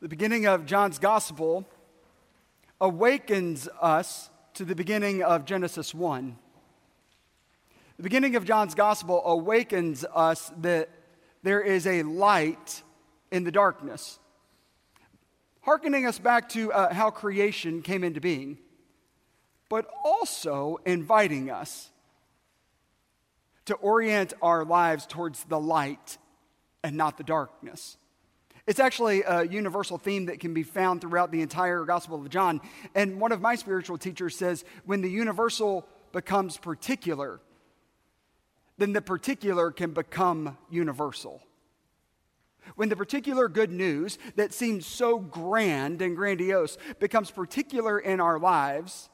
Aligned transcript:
The 0.00 0.08
beginning 0.08 0.46
of 0.46 0.64
John's 0.64 1.00
gospel 1.00 1.66
awakens 2.80 3.68
us 3.80 4.30
to 4.54 4.64
the 4.64 4.76
beginning 4.76 5.24
of 5.24 5.44
Genesis 5.44 5.92
1. 5.92 6.38
The 7.96 8.02
beginning 8.04 8.36
of 8.36 8.44
John's 8.44 8.76
gospel 8.76 9.20
awakens 9.26 10.04
us 10.14 10.52
that 10.58 10.88
there 11.42 11.60
is 11.60 11.84
a 11.84 12.04
light 12.04 12.84
in 13.32 13.42
the 13.42 13.50
darkness, 13.50 14.20
hearkening 15.62 16.06
us 16.06 16.20
back 16.20 16.48
to 16.50 16.72
uh, 16.72 16.94
how 16.94 17.10
creation 17.10 17.82
came 17.82 18.04
into 18.04 18.20
being, 18.20 18.58
but 19.68 19.90
also 20.04 20.78
inviting 20.86 21.50
us 21.50 21.90
to 23.64 23.74
orient 23.74 24.32
our 24.40 24.64
lives 24.64 25.06
towards 25.06 25.42
the 25.42 25.58
light 25.58 26.18
and 26.84 26.96
not 26.96 27.18
the 27.18 27.24
darkness. 27.24 27.97
It's 28.68 28.80
actually 28.80 29.22
a 29.22 29.44
universal 29.44 29.96
theme 29.96 30.26
that 30.26 30.40
can 30.40 30.52
be 30.52 30.62
found 30.62 31.00
throughout 31.00 31.32
the 31.32 31.40
entire 31.40 31.86
Gospel 31.86 32.20
of 32.20 32.28
John. 32.28 32.60
And 32.94 33.18
one 33.18 33.32
of 33.32 33.40
my 33.40 33.54
spiritual 33.54 33.96
teachers 33.96 34.36
says 34.36 34.62
when 34.84 35.00
the 35.00 35.08
universal 35.08 35.88
becomes 36.12 36.58
particular, 36.58 37.40
then 38.76 38.92
the 38.92 39.00
particular 39.00 39.70
can 39.70 39.92
become 39.92 40.58
universal. 40.68 41.42
When 42.76 42.90
the 42.90 42.96
particular 42.96 43.48
good 43.48 43.72
news 43.72 44.18
that 44.36 44.52
seems 44.52 44.84
so 44.84 45.18
grand 45.18 46.02
and 46.02 46.14
grandiose 46.14 46.76
becomes 47.00 47.30
particular 47.30 47.98
in 47.98 48.20
our 48.20 48.38
lives, 48.38 49.08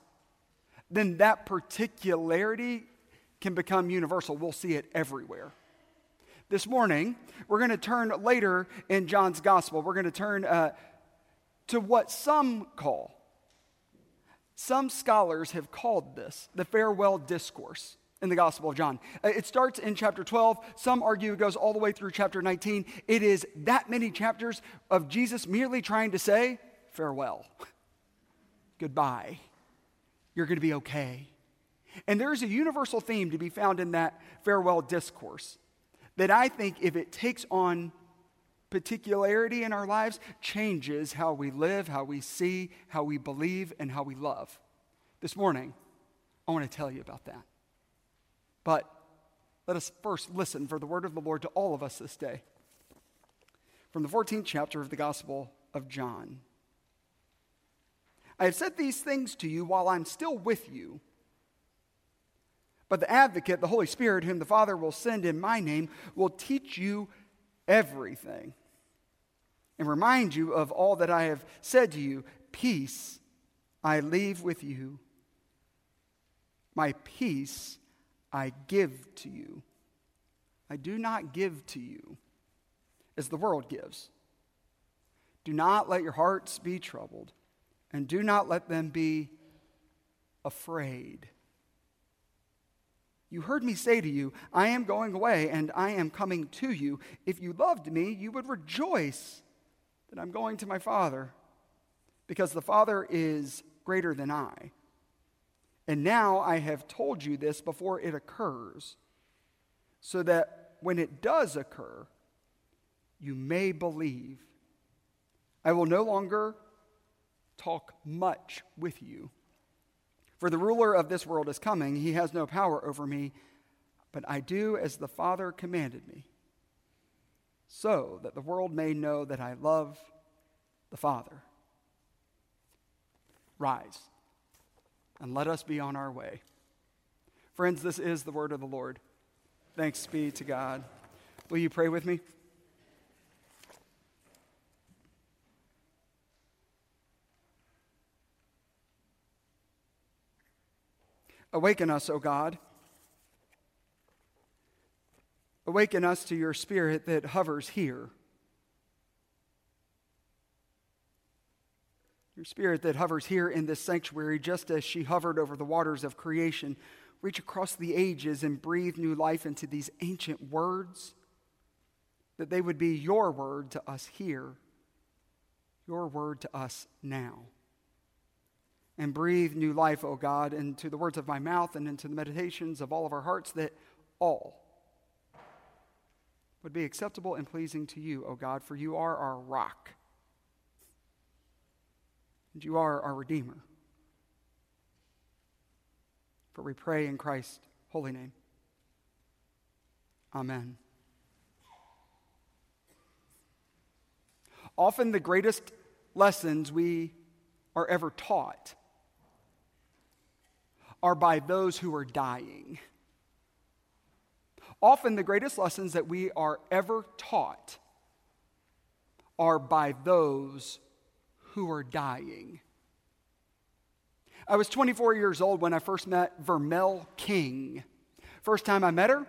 then 0.91 1.19
that 1.19 1.47
particularity 1.47 2.87
can 3.41 3.55
become 3.55 3.89
universal. 3.89 4.37
We'll 4.37 4.51
see 4.51 4.75
it 4.75 4.87
everywhere. 4.93 5.53
This 6.51 6.67
morning, 6.67 7.17
we're 7.49 7.57
going 7.59 7.71
to 7.71 7.79
turn 7.79 8.13
later 8.23 8.69
in 8.91 9.07
John's 9.07 9.41
gospel, 9.41 9.81
we're 9.81 9.95
going 9.95 10.05
to 10.05 10.11
turn 10.11 10.45
uh, 10.45 10.73
to 11.69 11.81
what 11.81 12.11
some 12.11 12.67
call, 12.77 13.15
some 14.55 14.91
scholars 14.91 15.53
have 15.53 15.71
called 15.71 16.15
this 16.15 16.51
the 16.55 16.67
farewell 16.67 17.17
discourse 17.17 17.97
in 18.21 18.29
the 18.29 18.37
Gospel 18.37 18.71
of 18.71 18.77
John. 18.77 19.01
Uh, 19.25 19.29
it 19.29 19.47
starts 19.47 19.79
in 19.79 19.95
chapter 19.95 20.23
12. 20.23 20.59
Some 20.77 21.03
argue 21.03 21.33
it 21.33 21.39
goes 21.39 21.57
all 21.57 21.73
the 21.73 21.79
way 21.79 21.93
through 21.93 22.11
chapter 22.11 22.43
19. 22.43 22.85
It 23.09 23.23
is 23.23 23.47
that 23.57 23.89
many 23.89 24.11
chapters 24.11 24.61
of 24.91 25.09
Jesus 25.09 25.47
merely 25.47 25.81
trying 25.81 26.11
to 26.11 26.19
say, 26.19 26.59
farewell, 26.93 27.47
goodbye, 28.79 29.41
you're 30.35 30.47
going 30.47 30.59
to 30.59 30.61
be 30.61 30.75
okay. 30.75 31.27
And 32.07 32.21
there 32.21 32.35
is 32.35 32.43
a 32.43 32.47
universal 32.47 33.01
theme 33.01 33.31
to 33.31 33.39
be 33.39 33.49
found 33.49 33.81
in 33.81 33.93
that 33.93 34.21
farewell 34.43 34.83
discourse 34.83 35.57
that 36.17 36.31
I 36.31 36.49
think 36.49 36.77
if 36.81 36.97
it 36.97 37.13
takes 37.13 37.45
on 37.51 37.93
particularity 38.71 39.63
in 39.63 39.73
our 39.73 39.87
lives, 39.87 40.19
changes 40.41 41.13
how 41.13 41.33
we 41.33 41.51
live, 41.51 41.89
how 41.89 42.05
we 42.05 42.21
see, 42.21 42.71
how 42.89 43.05
we 43.05 43.19
believe, 43.19 43.73
and 43.79 43.91
how 43.91 44.03
we 44.03 44.15
love. 44.15 44.59
This 45.21 45.37
morning, 45.37 45.75
I 46.47 46.53
want 46.53 46.69
to 46.69 46.77
tell 46.77 46.91
you 46.91 47.01
about 47.01 47.25
that. 47.27 47.43
But 48.65 48.91
let 49.67 49.77
us 49.77 49.93
first 50.03 50.35
listen 50.35 50.67
for 50.67 50.79
the 50.79 50.87
word 50.87 51.05
of 51.05 51.15
the 51.15 51.21
Lord 51.21 51.43
to 51.43 51.49
all 51.49 51.75
of 51.75 51.83
us 51.83 51.99
this 51.99 52.17
day. 52.17 52.43
From 53.93 54.03
the 54.03 54.09
14th 54.09 54.45
chapter 54.45 54.81
of 54.81 54.91
the 54.91 54.97
Gospel 54.97 55.53
of 55.73 55.89
John. 55.89 56.41
I 58.39 58.47
have 58.47 58.55
said 58.55 58.77
these 58.77 59.01
things 59.01 59.35
to 59.37 59.49
you 59.49 59.65
while 59.65 59.89
I'm 59.89 60.05
still 60.05 60.37
with 60.37 60.73
you. 60.73 61.01
But 62.89 63.01
the 63.01 63.11
advocate, 63.11 63.61
the 63.61 63.67
Holy 63.67 63.87
Spirit, 63.87 64.25
whom 64.25 64.39
the 64.39 64.45
Father 64.45 64.77
will 64.77 64.93
send 64.93 65.25
in 65.25 65.41
my 65.41 65.61
name, 65.61 65.89
will 66.15 66.29
teach 66.29 66.79
you 66.79 67.09
everything 67.67 68.55
and 69.79 69.89
remind 69.89 70.35
you 70.35 70.53
of 70.53 70.71
all 70.71 70.97
that 70.97 71.11
I 71.11 71.25
have 71.25 71.45
said 71.61 71.93
to 71.93 72.01
you. 72.01 72.25
Peace 72.53 73.19
I 73.83 74.01
leave 74.01 74.43
with 74.43 74.63
you, 74.63 74.99
my 76.75 76.95
peace 77.05 77.79
I 78.33 78.53
give 78.69 79.15
to 79.17 79.29
you. 79.29 79.63
I 80.71 80.77
do 80.77 80.99
not 80.99 81.33
give 81.33 81.67
to 81.67 81.81
you 81.81 82.17
as 83.17 83.29
the 83.29 83.37
world 83.37 83.69
gives. 83.69 84.11
Do 85.45 85.53
not 85.53 85.89
let 85.89 86.03
your 86.03 86.13
hearts 86.13 86.59
be 86.59 86.79
troubled, 86.79 87.33
and 87.93 88.09
do 88.09 88.23
not 88.23 88.49
let 88.49 88.69
them 88.69 88.89
be 88.89 89.31
afraid. 90.45 91.29
You 93.31 93.41
heard 93.41 93.65
me 93.65 93.75
say 93.75 94.01
to 94.01 94.09
you, 94.09 94.33
I 94.53 94.69
am 94.69 94.85
going 94.85 95.15
away 95.15 95.51
and 95.51 95.73
I 95.75 95.91
am 95.91 96.11
coming 96.11 96.49
to 96.49 96.71
you. 96.71 97.01
If 97.27 97.41
you 97.41 97.53
loved 97.53 97.91
me, 97.91 98.13
you 98.13 98.31
would 98.33 98.49
rejoice 98.49 99.43
that 100.11 100.21
I'm 100.21 100.31
going 100.31 100.57
to 100.59 100.67
my 100.67 100.79
Father, 100.79 101.33
because 102.27 102.53
the 102.53 102.63
Father 102.63 103.07
is 103.11 103.63
greater 103.85 104.15
than 104.15 104.31
I. 104.31 104.71
And 105.89 106.05
now 106.05 106.39
I 106.39 106.59
have 106.59 106.87
told 106.87 107.25
you 107.25 107.37
this 107.37 107.61
before 107.61 108.01
it 108.01 108.15
occurs, 108.15 108.97
so 110.01 110.23
that 110.23 110.75
when 110.81 110.99
it 110.99 111.21
does 111.21 111.57
occur, 111.57 112.07
you 113.21 113.35
may 113.35 113.73
believe. 113.73 114.39
I 115.65 115.73
will 115.73 115.87
no 115.87 116.03
longer 116.03 116.55
talk 117.57 117.95
much 118.05 118.63
with 118.79 119.03
you 119.03 119.31
for 120.45 120.51
the 120.51 120.59
ruler 120.59 120.93
of 120.93 121.09
this 121.09 121.27
world 121.27 121.49
is 121.49 121.59
coming. 121.59 121.97
He 121.97 122.13
has 122.13 122.35
no 122.35 122.47
power 122.47 122.87
over 122.87 123.07
me, 123.07 123.33
but 124.13 124.25
I 124.29 124.41
do 124.41 124.77
as 124.77 124.99
the 124.99 125.09
Father 125.09 125.51
commanded 125.51 126.07
me, 126.07 126.27
so 127.67 128.21
that 128.23 128.35
the 128.35 128.43
world 128.43 128.71
may 128.71 128.93
know 128.93 129.25
that 129.25 129.41
I 129.41 129.55
love 129.55 129.99
the 130.91 130.99
Father. 130.99 131.43
Rise 133.59 133.99
and 135.19 135.33
let 135.33 135.49
us 135.49 135.63
be 135.63 135.81
on 135.81 135.97
our 135.97 136.13
way. 136.13 136.43
Friends, 137.55 137.83
this 137.83 137.99
is 137.99 138.25
the 138.25 138.31
word 138.31 138.53
of 138.53 138.61
the 138.61 138.67
Lord. 138.67 138.99
Thanks 139.79 140.07
be 140.07 140.31
to 140.33 140.45
God. 140.45 140.85
Will 141.49 141.57
you 141.57 141.71
pray 141.71 141.89
with 141.89 142.05
me? 142.05 142.21
Awaken 151.55 151.89
us, 151.89 152.11
O 152.11 152.19
God. 152.19 152.59
Awaken 155.69 156.05
us 156.05 156.25
to 156.25 156.35
your 156.35 156.53
spirit 156.53 157.07
that 157.07 157.27
hovers 157.27 157.69
here. 157.71 158.11
Your 162.35 162.45
spirit 162.45 162.83
that 162.83 162.97
hovers 162.97 163.27
here 163.27 163.49
in 163.49 163.67
this 163.67 163.79
sanctuary, 163.79 164.41
just 164.41 164.69
as 164.69 164.83
she 164.83 165.05
hovered 165.05 165.39
over 165.39 165.57
the 165.57 165.65
waters 165.65 166.03
of 166.03 166.17
creation, 166.17 166.77
reach 167.23 167.39
across 167.39 167.77
the 167.77 167.95
ages 167.95 168.43
and 168.43 168.61
breathe 168.61 168.99
new 168.99 169.15
life 169.15 169.47
into 169.47 169.69
these 169.69 169.91
ancient 170.01 170.51
words, 170.51 171.15
that 172.37 172.51
they 172.51 172.61
would 172.61 172.79
be 172.79 172.97
your 172.97 173.31
word 173.31 173.71
to 173.71 173.83
us 173.89 174.07
here, 174.07 174.55
your 175.87 176.09
word 176.09 176.41
to 176.41 176.51
us 176.53 176.89
now 177.01 177.45
and 178.97 179.13
breathe 179.13 179.55
new 179.55 179.73
life, 179.73 180.05
O 180.05 180.17
God, 180.17 180.55
into 180.55 180.89
the 180.89 180.97
words 180.97 181.19
of 181.19 181.27
my 181.27 181.39
mouth 181.39 181.75
and 181.75 181.89
into 181.89 182.09
the 182.09 182.15
meditations 182.15 182.81
of 182.81 182.93
all 182.93 183.07
of 183.07 183.13
our 183.13 183.23
hearts, 183.23 183.53
that 183.53 183.73
all 184.21 184.61
would 186.63 186.73
be 186.73 186.85
acceptable 186.85 187.35
and 187.35 187.47
pleasing 187.47 187.87
to 187.89 188.01
you, 188.01 188.25
O 188.25 188.35
God, 188.35 188.63
for 188.63 188.77
you 188.77 188.97
are 188.97 189.17
our 189.17 189.37
rock, 189.37 189.91
and 192.55 192.65
you 192.65 192.79
are 192.79 193.03
our 193.03 193.15
Redeemer. 193.15 193.59
For 196.53 196.63
we 196.63 196.73
pray 196.73 197.07
in 197.07 197.19
Christ's 197.19 197.59
holy 197.89 198.13
name. 198.13 198.33
Amen. 200.35 200.77
Often 204.79 205.13
the 205.13 205.21
greatest 205.21 205.73
lessons 206.15 206.73
we 206.73 207.13
are 207.77 207.87
ever 207.89 208.11
taught 208.11 208.75
are 211.05 211.15
by 211.15 211.39
those 211.39 211.77
who 211.77 211.95
are 211.95 212.05
dying. 212.05 212.79
Often, 214.81 215.17
the 215.17 215.23
greatest 215.23 215.59
lessons 215.59 215.93
that 215.93 216.09
we 216.09 216.31
are 216.31 216.61
ever 216.71 217.05
taught 217.19 217.77
are 219.39 219.59
by 219.59 219.95
those 220.03 220.79
who 221.53 221.71
are 221.71 221.83
dying. 221.83 222.61
I 224.49 224.57
was 224.57 224.71
24 224.71 225.15
years 225.15 225.43
old 225.43 225.61
when 225.61 225.75
I 225.75 225.79
first 225.79 226.07
met 226.07 226.43
Vermel 226.43 227.07
King. 227.19 227.85
First 228.41 228.65
time 228.65 228.83
I 228.83 228.91
met 228.91 229.11
her, 229.11 229.27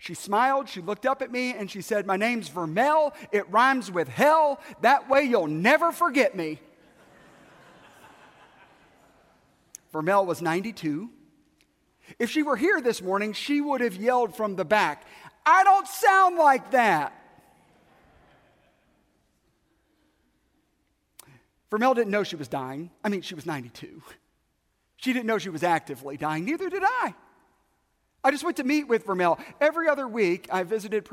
she 0.00 0.14
smiled, 0.14 0.68
she 0.68 0.80
looked 0.80 1.06
up 1.06 1.22
at 1.22 1.30
me, 1.30 1.54
and 1.54 1.70
she 1.70 1.82
said, 1.82 2.04
My 2.04 2.16
name's 2.16 2.48
Vermel. 2.48 3.14
It 3.30 3.48
rhymes 3.48 3.92
with 3.92 4.08
hell. 4.08 4.58
That 4.80 5.08
way 5.08 5.22
you'll 5.22 5.46
never 5.46 5.92
forget 5.92 6.36
me. 6.36 6.58
Vermel 9.92 10.26
was 10.26 10.40
92. 10.40 11.10
If 12.18 12.30
she 12.30 12.42
were 12.42 12.56
here 12.56 12.80
this 12.80 13.02
morning, 13.02 13.32
she 13.32 13.60
would 13.60 13.80
have 13.80 13.96
yelled 13.96 14.34
from 14.34 14.56
the 14.56 14.64
back, 14.64 15.04
I 15.44 15.64
don't 15.64 15.86
sound 15.86 16.36
like 16.36 16.70
that. 16.72 17.12
Vermel 21.70 21.94
didn't 21.94 22.10
know 22.10 22.22
she 22.22 22.36
was 22.36 22.48
dying. 22.48 22.90
I 23.02 23.08
mean, 23.08 23.22
she 23.22 23.34
was 23.34 23.46
92. 23.46 24.02
She 24.96 25.12
didn't 25.12 25.26
know 25.26 25.38
she 25.38 25.48
was 25.48 25.62
actively 25.62 26.16
dying. 26.16 26.44
Neither 26.44 26.68
did 26.68 26.82
I. 26.84 27.14
I 28.24 28.30
just 28.30 28.44
went 28.44 28.58
to 28.58 28.64
meet 28.64 28.86
with 28.86 29.04
Vermel. 29.04 29.40
Every 29.60 29.88
other 29.88 30.06
week, 30.06 30.48
I 30.52 30.62
visited 30.62 31.04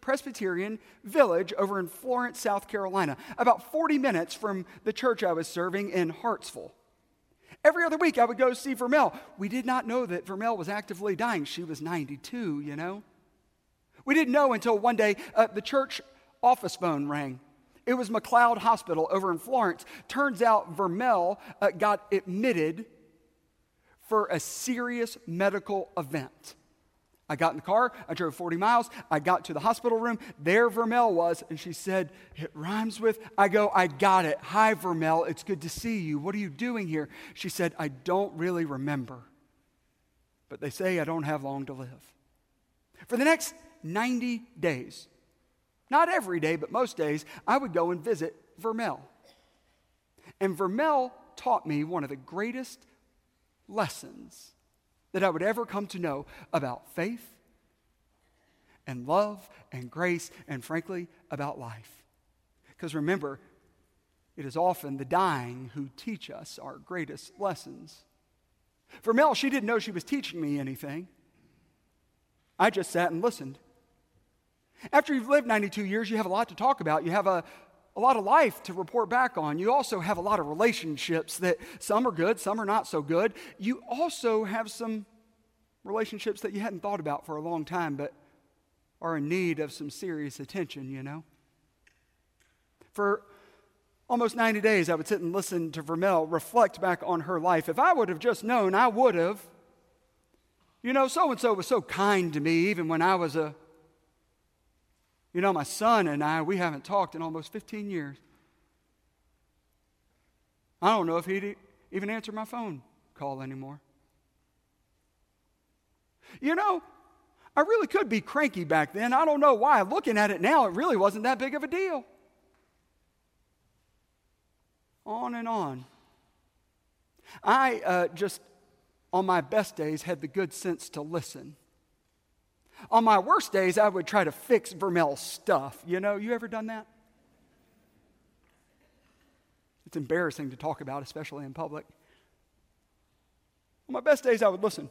Presbyterian 0.00 0.78
Village 1.02 1.54
over 1.54 1.78
in 1.78 1.88
Florence, 1.88 2.40
South 2.40 2.68
Carolina, 2.68 3.16
about 3.38 3.72
40 3.72 3.96
minutes 3.96 4.34
from 4.34 4.66
the 4.84 4.92
church 4.92 5.22
I 5.22 5.32
was 5.32 5.48
serving 5.48 5.90
in 5.90 6.10
Hartsville. 6.10 6.74
Every 7.64 7.84
other 7.84 7.96
week, 7.96 8.18
I 8.18 8.24
would 8.24 8.38
go 8.38 8.52
see 8.54 8.74
Vermel. 8.74 9.16
We 9.38 9.48
did 9.48 9.64
not 9.64 9.86
know 9.86 10.04
that 10.06 10.26
Vermel 10.26 10.56
was 10.56 10.68
actively 10.68 11.14
dying. 11.14 11.44
She 11.44 11.62
was 11.62 11.80
92, 11.80 12.60
you 12.60 12.74
know. 12.74 13.02
We 14.04 14.14
didn't 14.14 14.32
know 14.32 14.52
until 14.52 14.78
one 14.78 14.96
day 14.96 15.16
uh, 15.34 15.46
the 15.46 15.62
church 15.62 16.00
office 16.42 16.74
phone 16.74 17.08
rang. 17.08 17.38
It 17.86 17.94
was 17.94 18.10
McLeod 18.10 18.58
Hospital 18.58 19.08
over 19.10 19.30
in 19.30 19.38
Florence. 19.38 19.84
Turns 20.08 20.42
out 20.42 20.76
Vermel 20.76 21.38
uh, 21.60 21.70
got 21.70 22.06
admitted 22.12 22.86
for 24.08 24.26
a 24.26 24.40
serious 24.40 25.16
medical 25.26 25.88
event. 25.96 26.54
I 27.32 27.36
got 27.36 27.52
in 27.52 27.56
the 27.56 27.62
car, 27.62 27.92
I 28.06 28.12
drove 28.12 28.34
40 28.34 28.58
miles, 28.58 28.90
I 29.10 29.18
got 29.18 29.46
to 29.46 29.54
the 29.54 29.60
hospital 29.60 29.98
room. 29.98 30.18
There 30.38 30.68
Vermel 30.68 31.14
was, 31.14 31.42
and 31.48 31.58
she 31.58 31.72
said, 31.72 32.12
It 32.36 32.50
rhymes 32.52 33.00
with. 33.00 33.18
I 33.38 33.48
go, 33.48 33.72
I 33.74 33.86
got 33.86 34.26
it. 34.26 34.36
Hi, 34.42 34.74
Vermel, 34.74 35.26
it's 35.26 35.42
good 35.42 35.62
to 35.62 35.70
see 35.70 36.00
you. 36.00 36.18
What 36.18 36.34
are 36.34 36.38
you 36.38 36.50
doing 36.50 36.86
here? 36.86 37.08
She 37.32 37.48
said, 37.48 37.74
I 37.78 37.88
don't 37.88 38.34
really 38.34 38.66
remember, 38.66 39.20
but 40.50 40.60
they 40.60 40.68
say 40.68 41.00
I 41.00 41.04
don't 41.04 41.22
have 41.22 41.42
long 41.42 41.64
to 41.66 41.72
live. 41.72 42.12
For 43.08 43.16
the 43.16 43.24
next 43.24 43.54
90 43.82 44.42
days, 44.60 45.08
not 45.90 46.10
every 46.10 46.38
day, 46.38 46.56
but 46.56 46.70
most 46.70 46.98
days, 46.98 47.24
I 47.46 47.56
would 47.56 47.72
go 47.72 47.92
and 47.92 48.04
visit 48.04 48.36
Vermel. 48.60 49.00
And 50.38 50.54
Vermel 50.54 51.12
taught 51.36 51.66
me 51.66 51.82
one 51.82 52.04
of 52.04 52.10
the 52.10 52.16
greatest 52.16 52.84
lessons 53.68 54.52
that 55.12 55.22
I 55.22 55.30
would 55.30 55.42
ever 55.42 55.64
come 55.64 55.86
to 55.88 55.98
know 55.98 56.26
about 56.52 56.88
faith 56.94 57.26
and 58.86 59.06
love 59.06 59.48
and 59.70 59.90
grace 59.90 60.30
and, 60.48 60.64
frankly, 60.64 61.08
about 61.30 61.58
life. 61.58 62.02
Because 62.68 62.94
remember, 62.94 63.38
it 64.36 64.44
is 64.44 64.56
often 64.56 64.96
the 64.96 65.04
dying 65.04 65.70
who 65.74 65.90
teach 65.96 66.30
us 66.30 66.58
our 66.60 66.78
greatest 66.78 67.38
lessons. 67.38 68.04
Vermel, 69.02 69.34
she 69.34 69.50
didn't 69.50 69.66
know 69.66 69.78
she 69.78 69.90
was 69.90 70.04
teaching 70.04 70.40
me 70.40 70.58
anything. 70.58 71.08
I 72.58 72.70
just 72.70 72.90
sat 72.90 73.10
and 73.10 73.22
listened. 73.22 73.58
After 74.92 75.14
you've 75.14 75.28
lived 75.28 75.46
92 75.46 75.84
years, 75.84 76.10
you 76.10 76.16
have 76.16 76.26
a 76.26 76.30
lot 76.30 76.48
to 76.48 76.54
talk 76.54 76.80
about. 76.80 77.04
You 77.04 77.12
have 77.12 77.26
a, 77.26 77.44
a 77.96 78.00
lot 78.00 78.16
of 78.16 78.24
life 78.24 78.62
to 78.64 78.72
report 78.72 79.08
back 79.08 79.36
on. 79.36 79.58
You 79.58 79.72
also 79.72 80.00
have 80.00 80.16
a 80.16 80.20
lot 80.20 80.40
of 80.40 80.46
relationships 80.46 81.38
that 81.38 81.58
some 81.78 82.06
are 82.06 82.12
good, 82.12 82.40
some 82.40 82.60
are 82.60 82.64
not 82.64 82.86
so 82.86 83.02
good. 83.02 83.34
You 83.58 83.82
also 83.88 84.44
have 84.44 84.70
some 84.70 85.04
relationships 85.84 86.40
that 86.42 86.52
you 86.52 86.60
hadn't 86.60 86.80
thought 86.80 87.00
about 87.00 87.26
for 87.26 87.36
a 87.36 87.42
long 87.42 87.64
time, 87.64 87.96
but 87.96 88.12
are 89.00 89.16
in 89.16 89.28
need 89.28 89.58
of 89.58 89.72
some 89.72 89.90
serious 89.90 90.40
attention, 90.40 90.88
you 90.88 91.02
know? 91.02 91.24
For 92.92 93.22
almost 94.08 94.36
90 94.36 94.60
days, 94.60 94.88
I 94.88 94.94
would 94.94 95.08
sit 95.08 95.20
and 95.20 95.32
listen 95.32 95.72
to 95.72 95.82
Vermel 95.82 96.30
reflect 96.30 96.80
back 96.80 97.02
on 97.04 97.20
her 97.22 97.40
life. 97.40 97.68
If 97.68 97.78
I 97.78 97.92
would 97.92 98.08
have 98.08 98.18
just 98.18 98.44
known, 98.44 98.74
I 98.74 98.86
would 98.86 99.14
have. 99.14 99.42
You 100.82 100.92
know, 100.92 101.08
so 101.08 101.30
and 101.30 101.40
so 101.40 101.52
was 101.54 101.66
so 101.66 101.80
kind 101.80 102.32
to 102.32 102.40
me 102.40 102.68
even 102.68 102.88
when 102.88 103.02
I 103.02 103.14
was 103.14 103.36
a 103.36 103.54
you 105.32 105.40
know, 105.40 105.52
my 105.52 105.62
son 105.62 106.08
and 106.08 106.22
I, 106.22 106.42
we 106.42 106.56
haven't 106.56 106.84
talked 106.84 107.14
in 107.14 107.22
almost 107.22 107.52
15 107.52 107.90
years. 107.90 108.18
I 110.80 110.90
don't 110.90 111.06
know 111.06 111.16
if 111.16 111.26
he'd 111.26 111.56
even 111.90 112.10
answer 112.10 112.32
my 112.32 112.44
phone 112.44 112.82
call 113.14 113.40
anymore. 113.40 113.80
You 116.40 116.54
know, 116.54 116.82
I 117.56 117.60
really 117.60 117.86
could 117.86 118.08
be 118.08 118.20
cranky 118.20 118.64
back 118.64 118.92
then. 118.92 119.12
I 119.12 119.24
don't 119.24 119.40
know 119.40 119.54
why. 119.54 119.82
Looking 119.82 120.18
at 120.18 120.30
it 120.30 120.40
now, 120.40 120.66
it 120.66 120.74
really 120.74 120.96
wasn't 120.96 121.24
that 121.24 121.38
big 121.38 121.54
of 121.54 121.62
a 121.62 121.66
deal. 121.66 122.04
On 125.04 125.34
and 125.34 125.46
on. 125.46 125.84
I 127.42 127.80
uh, 127.84 128.08
just, 128.08 128.40
on 129.12 129.26
my 129.26 129.40
best 129.40 129.76
days, 129.76 130.02
had 130.02 130.20
the 130.20 130.28
good 130.28 130.52
sense 130.52 130.88
to 130.90 131.02
listen. 131.02 131.56
On 132.90 133.04
my 133.04 133.18
worst 133.18 133.52
days, 133.52 133.78
I 133.78 133.88
would 133.88 134.06
try 134.06 134.24
to 134.24 134.32
fix 134.32 134.72
Vermel's 134.72 135.20
stuff. 135.20 135.82
You 135.86 136.00
know, 136.00 136.16
you 136.16 136.34
ever 136.34 136.48
done 136.48 136.66
that? 136.66 136.86
It's 139.86 139.96
embarrassing 139.96 140.50
to 140.50 140.56
talk 140.56 140.80
about, 140.80 141.02
especially 141.02 141.44
in 141.44 141.52
public. 141.52 141.84
On 143.88 143.92
my 143.92 144.00
best 144.00 144.24
days, 144.24 144.42
I 144.42 144.48
would 144.48 144.62
listen. 144.62 144.88